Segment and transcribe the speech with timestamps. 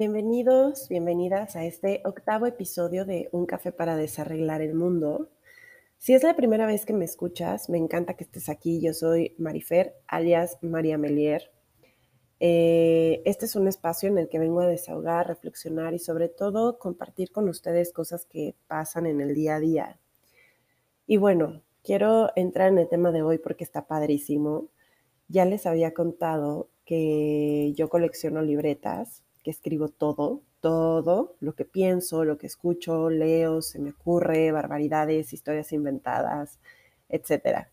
[0.00, 5.28] Bienvenidos, bienvenidas a este octavo episodio de Un café para desarreglar el mundo.
[5.98, 8.80] Si es la primera vez que me escuchas, me encanta que estés aquí.
[8.80, 11.52] Yo soy Marifer, alias María Melier.
[12.38, 16.78] Eh, este es un espacio en el que vengo a desahogar, reflexionar y sobre todo
[16.78, 20.00] compartir con ustedes cosas que pasan en el día a día.
[21.06, 24.70] Y bueno, quiero entrar en el tema de hoy porque está padrísimo.
[25.28, 32.24] Ya les había contado que yo colecciono libretas que escribo todo, todo, lo que pienso,
[32.24, 36.60] lo que escucho, leo, se me ocurre, barbaridades, historias inventadas,
[37.08, 37.68] etc.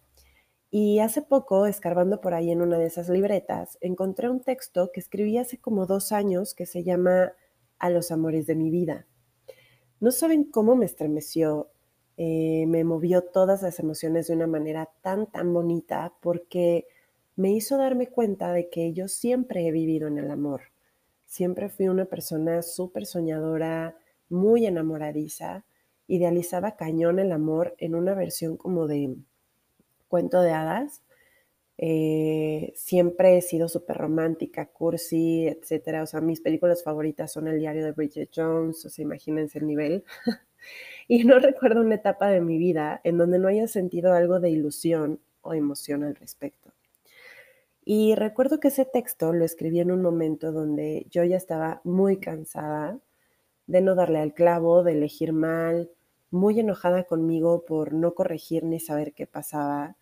[0.71, 4.99] Y hace poco, escarbando por ahí en una de esas libretas, encontré un texto que
[4.99, 7.33] escribí hace como dos años que se llama
[7.79, 9.05] A los amores de mi vida.
[9.99, 11.69] No saben cómo me estremeció,
[12.17, 16.87] eh, me movió todas las emociones de una manera tan, tan bonita porque
[17.35, 20.61] me hizo darme cuenta de que yo siempre he vivido en el amor
[21.37, 23.95] Siempre fui una persona súper soñadora,
[24.27, 25.65] muy enamoradiza,
[26.07, 29.15] idealizaba cañón el amor en una versión como de
[30.07, 31.03] cuento de hadas.
[31.77, 36.01] Eh, siempre he sido súper romántica, cursi, etcétera.
[36.01, 39.67] O sea, mis películas favoritas son El diario de Bridget Jones, o sea, imagínense el
[39.67, 40.05] nivel.
[41.07, 44.49] y no recuerdo una etapa de mi vida en donde no haya sentido algo de
[44.49, 46.66] ilusión o emoción al respecto.
[47.89, 52.17] Y recuerdo que ese texto lo escribí en un momento donde yo ya estaba muy
[52.17, 52.99] cansada
[53.65, 55.89] de no darle al clavo, de elegir mal,
[56.29, 59.95] muy enojada conmigo por no corregir ni saber qué pasaba,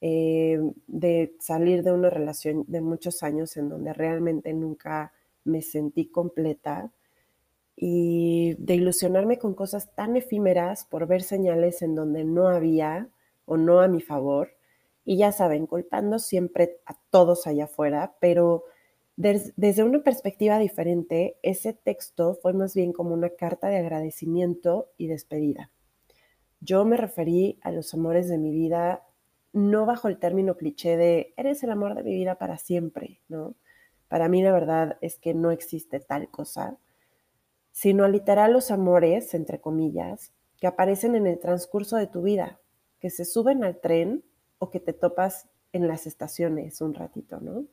[0.00, 6.06] eh, de salir de una relación de muchos años en donde realmente nunca me sentí
[6.06, 6.92] completa
[7.74, 13.08] y de ilusionarme con cosas tan efímeras por ver señales en donde no había
[13.46, 14.55] o no a mi favor
[15.08, 18.64] y ya saben, culpando siempre a todos allá afuera, pero
[19.14, 25.06] desde una perspectiva diferente, ese texto fue más bien como una carta de agradecimiento y
[25.06, 25.70] despedida.
[26.60, 29.04] Yo me referí a los amores de mi vida
[29.52, 33.54] no bajo el término cliché de eres el amor de mi vida para siempre, ¿no?
[34.08, 36.78] Para mí la verdad es que no existe tal cosa,
[37.70, 42.60] sino literal los amores, entre comillas, que aparecen en el transcurso de tu vida,
[42.98, 44.24] que se suben al tren
[44.58, 47.64] o que te topas en las estaciones un ratito, ¿no?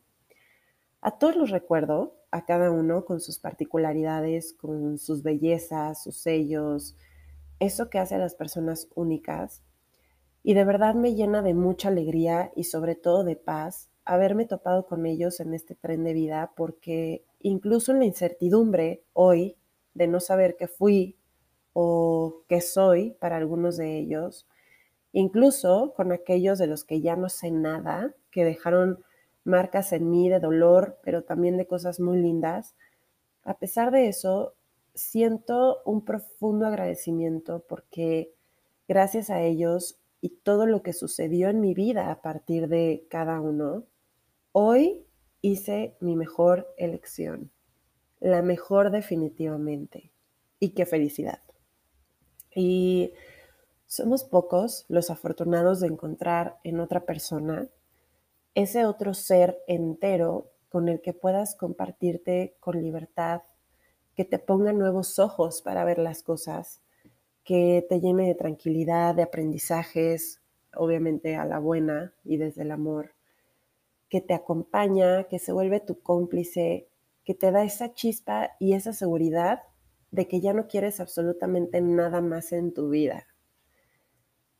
[1.02, 6.96] A todos los recuerdo, a cada uno con sus particularidades, con sus bellezas, sus sellos,
[7.60, 9.64] eso que hace a las personas únicas.
[10.44, 14.86] Y de verdad me llena de mucha alegría y sobre todo de paz haberme topado
[14.86, 19.58] con ellos en este tren de vida, porque incluso en la incertidumbre hoy
[19.94, 21.18] de no saber qué fui
[21.74, 24.48] o qué soy para algunos de ellos,
[25.14, 29.04] incluso con aquellos de los que ya no sé nada, que dejaron
[29.46, 32.76] marcas en mí de dolor, pero también de cosas muy lindas.
[33.44, 34.56] A pesar de eso,
[34.94, 38.34] siento un profundo agradecimiento porque
[38.88, 43.42] gracias a ellos y todo lo que sucedió en mi vida a partir de cada
[43.42, 43.86] uno,
[44.52, 45.06] hoy
[45.42, 47.52] hice mi mejor elección,
[48.20, 50.12] la mejor definitivamente.
[50.60, 51.42] Y qué felicidad.
[52.56, 53.14] Y
[53.94, 57.70] somos pocos los afortunados de encontrar en otra persona
[58.56, 63.44] ese otro ser entero con el que puedas compartirte con libertad,
[64.16, 66.82] que te ponga nuevos ojos para ver las cosas,
[67.44, 70.42] que te llene de tranquilidad, de aprendizajes,
[70.76, 73.14] obviamente a la buena y desde el amor,
[74.10, 76.88] que te acompaña, que se vuelve tu cómplice,
[77.24, 79.62] que te da esa chispa y esa seguridad
[80.10, 83.28] de que ya no quieres absolutamente nada más en tu vida.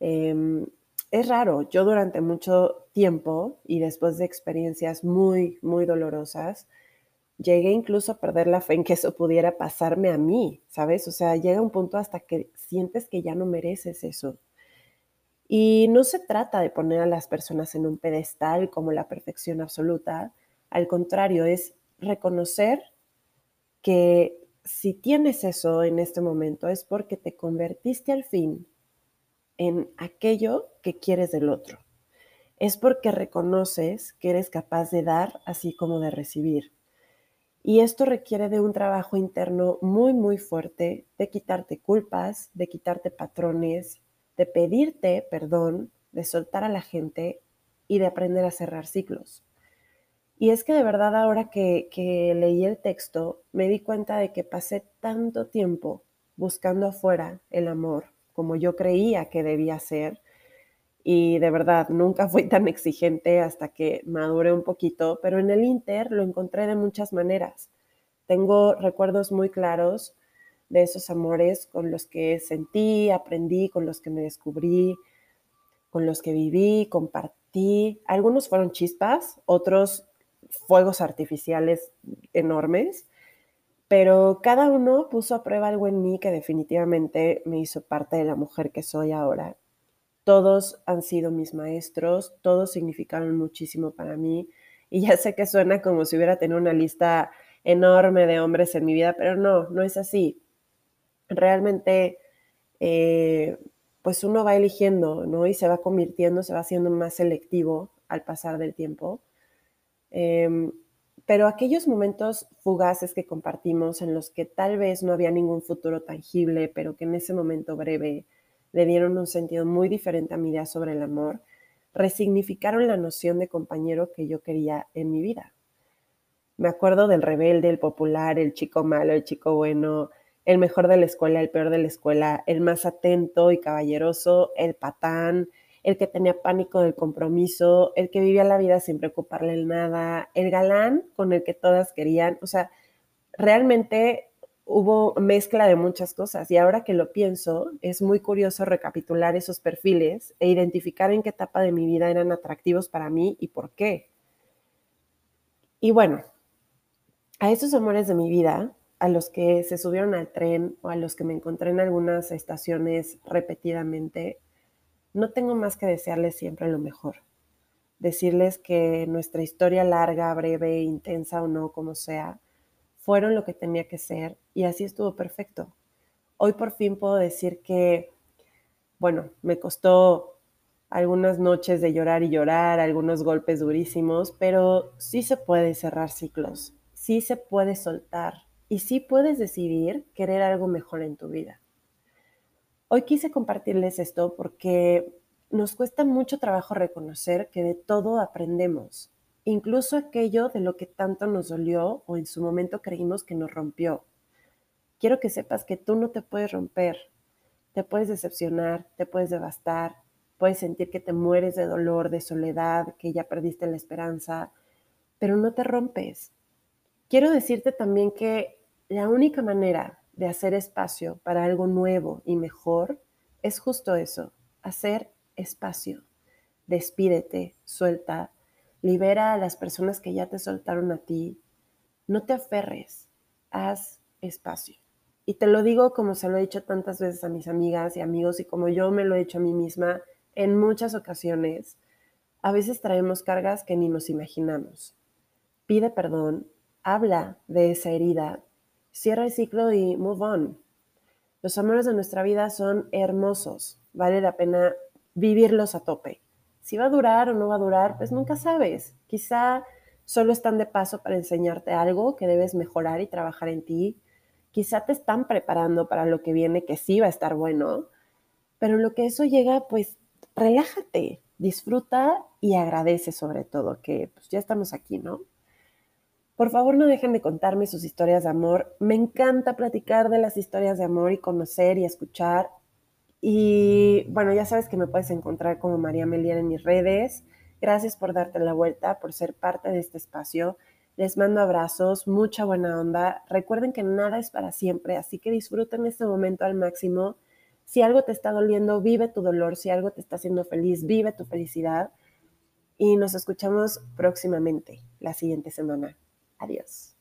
[0.00, 0.66] Em,
[1.10, 6.66] es raro, yo durante mucho tiempo y después de experiencias muy, muy dolorosas,
[7.38, 11.08] llegué incluso a perder la fe en que eso pudiera pasarme a mí, ¿sabes?
[11.08, 14.38] O sea, llega un punto hasta que sientes que ya no mereces eso.
[15.48, 19.60] Y no se trata de poner a las personas en un pedestal como la perfección
[19.60, 20.32] absoluta,
[20.70, 22.82] al contrario, es reconocer
[23.82, 28.66] que si tienes eso en este momento es porque te convertiste al fin
[29.58, 31.78] en aquello que quieres del otro.
[32.58, 36.72] Es porque reconoces que eres capaz de dar así como de recibir.
[37.62, 43.10] Y esto requiere de un trabajo interno muy, muy fuerte, de quitarte culpas, de quitarte
[43.10, 44.02] patrones,
[44.36, 47.40] de pedirte perdón, de soltar a la gente
[47.88, 49.44] y de aprender a cerrar ciclos.
[50.38, 54.32] Y es que de verdad ahora que, que leí el texto, me di cuenta de
[54.32, 56.02] que pasé tanto tiempo
[56.36, 60.20] buscando afuera el amor, como yo creía que debía ser.
[61.02, 65.64] Y de verdad, nunca fui tan exigente hasta que maduré un poquito, pero en el
[65.64, 67.70] Inter lo encontré de muchas maneras.
[68.26, 70.14] Tengo recuerdos muy claros
[70.68, 74.96] de esos amores con los que sentí, aprendí, con los que me descubrí,
[75.90, 78.00] con los que viví, compartí.
[78.06, 80.06] Algunos fueron chispas, otros
[80.66, 81.92] fuegos artificiales
[82.32, 83.06] enormes,
[83.88, 88.24] pero cada uno puso a prueba algo en mí que definitivamente me hizo parte de
[88.24, 89.56] la mujer que soy ahora.
[90.24, 94.48] Todos han sido mis maestros, todos significaron muchísimo para mí
[94.90, 97.30] y ya sé que suena como si hubiera tenido una lista
[97.64, 100.40] enorme de hombres en mi vida, pero no, no es así.
[101.28, 102.18] Realmente,
[102.80, 103.58] eh,
[104.02, 105.46] pues uno va eligiendo, ¿no?
[105.46, 109.20] Y se va convirtiendo, se va haciendo más selectivo al pasar del tiempo.
[110.10, 110.72] Em,
[111.26, 116.02] pero aquellos momentos fugaces que compartimos en los que tal vez no había ningún futuro
[116.02, 118.26] tangible, pero que en ese momento breve
[118.72, 121.40] le dieron un sentido muy diferente a mi idea sobre el amor,
[121.94, 125.54] resignificaron la noción de compañero que yo quería en mi vida.
[126.56, 130.10] Me acuerdo del rebelde, el popular, el chico malo, el chico bueno,
[130.44, 134.50] el mejor de la escuela, el peor de la escuela, el más atento y caballeroso,
[134.56, 135.48] el patán,
[135.84, 140.30] el que tenía pánico del compromiso, el que vivía la vida sin preocuparle el nada,
[140.34, 142.38] el galán con el que todas querían.
[142.42, 142.70] O sea,
[143.34, 144.30] realmente
[144.64, 149.60] hubo mezcla de muchas cosas y ahora que lo pienso, es muy curioso recapitular esos
[149.60, 153.70] perfiles e identificar en qué etapa de mi vida eran atractivos para mí y por
[153.72, 154.10] qué.
[155.80, 156.22] Y bueno,
[157.40, 160.96] a esos amores de mi vida, a los que se subieron al tren o a
[160.96, 164.38] los que me encontré en algunas estaciones repetidamente,
[165.14, 167.22] no tengo más que desearles siempre lo mejor.
[167.98, 172.40] Decirles que nuestra historia larga, breve, intensa o no, como sea,
[172.98, 175.74] fueron lo que tenía que ser y así estuvo perfecto.
[176.36, 178.10] Hoy por fin puedo decir que,
[178.98, 180.40] bueno, me costó
[180.90, 186.74] algunas noches de llorar y llorar, algunos golpes durísimos, pero sí se puede cerrar ciclos
[187.04, 191.60] sí se puede soltar y sí puedes decidir querer algo mejor en tu vida.
[192.96, 195.18] Hoy quise compartirles esto porque
[195.50, 199.10] nos cuesta mucho trabajo reconocer que de todo aprendemos,
[199.42, 203.50] incluso aquello de lo que tanto nos dolió o en su momento creímos que nos
[203.50, 204.04] rompió.
[205.00, 206.96] Quiero que sepas que tú no te puedes romper,
[207.72, 209.96] te puedes decepcionar, te puedes devastar,
[210.38, 214.52] puedes sentir que te mueres de dolor, de soledad, que ya perdiste la esperanza,
[215.18, 216.30] pero no te rompes,
[217.08, 223.00] quiero decirte también que la única manera de hacer espacio para algo nuevo y mejor
[223.42, 224.32] es justo eso,
[224.62, 226.04] hacer espacio.
[226.66, 228.32] Despídete, suelta,
[228.80, 231.40] libera a las personas que ya te soltaron a ti.
[232.06, 233.08] No te aferres,
[233.50, 234.76] haz espacio.
[235.26, 238.00] Y te lo digo como se lo he dicho tantas veces a mis amigas y
[238.00, 240.02] amigos y como yo me lo he dicho a mí misma
[240.34, 241.78] en muchas ocasiones.
[242.42, 244.94] A veces traemos cargas que ni nos imaginamos.
[245.66, 246.46] Pide perdón,
[246.82, 248.43] habla de esa herida,
[248.94, 250.58] cierra el ciclo y move on.
[251.42, 254.72] Los amores de nuestra vida son hermosos, vale la pena
[255.14, 256.22] vivirlos a tope.
[256.62, 258.94] Si va a durar o no va a durar, pues nunca sabes.
[259.06, 259.64] Quizá
[260.04, 264.00] solo están de paso para enseñarte algo que debes mejorar y trabajar en ti.
[264.52, 267.88] Quizá te están preparando para lo que viene, que sí va a estar bueno.
[268.58, 269.98] Pero lo que eso llega, pues
[270.36, 275.20] relájate, disfruta y agradece sobre todo que pues, ya estamos aquí, ¿no?
[276.36, 278.76] Por favor, no dejen de contarme sus historias de amor.
[278.80, 282.48] Me encanta platicar de las historias de amor y conocer y escuchar.
[283.20, 287.24] Y bueno, ya sabes que me puedes encontrar como María Meliana en mis redes.
[287.60, 290.58] Gracias por darte la vuelta, por ser parte de este espacio.
[290.96, 293.22] Les mando abrazos, mucha buena onda.
[293.28, 297.16] Recuerden que nada es para siempre, así que disfruten este momento al máximo.
[297.64, 299.56] Si algo te está doliendo, vive tu dolor.
[299.56, 301.90] Si algo te está haciendo feliz, vive tu felicidad.
[302.76, 305.96] Y nos escuchamos próximamente, la siguiente semana.
[306.38, 306.93] Adiós.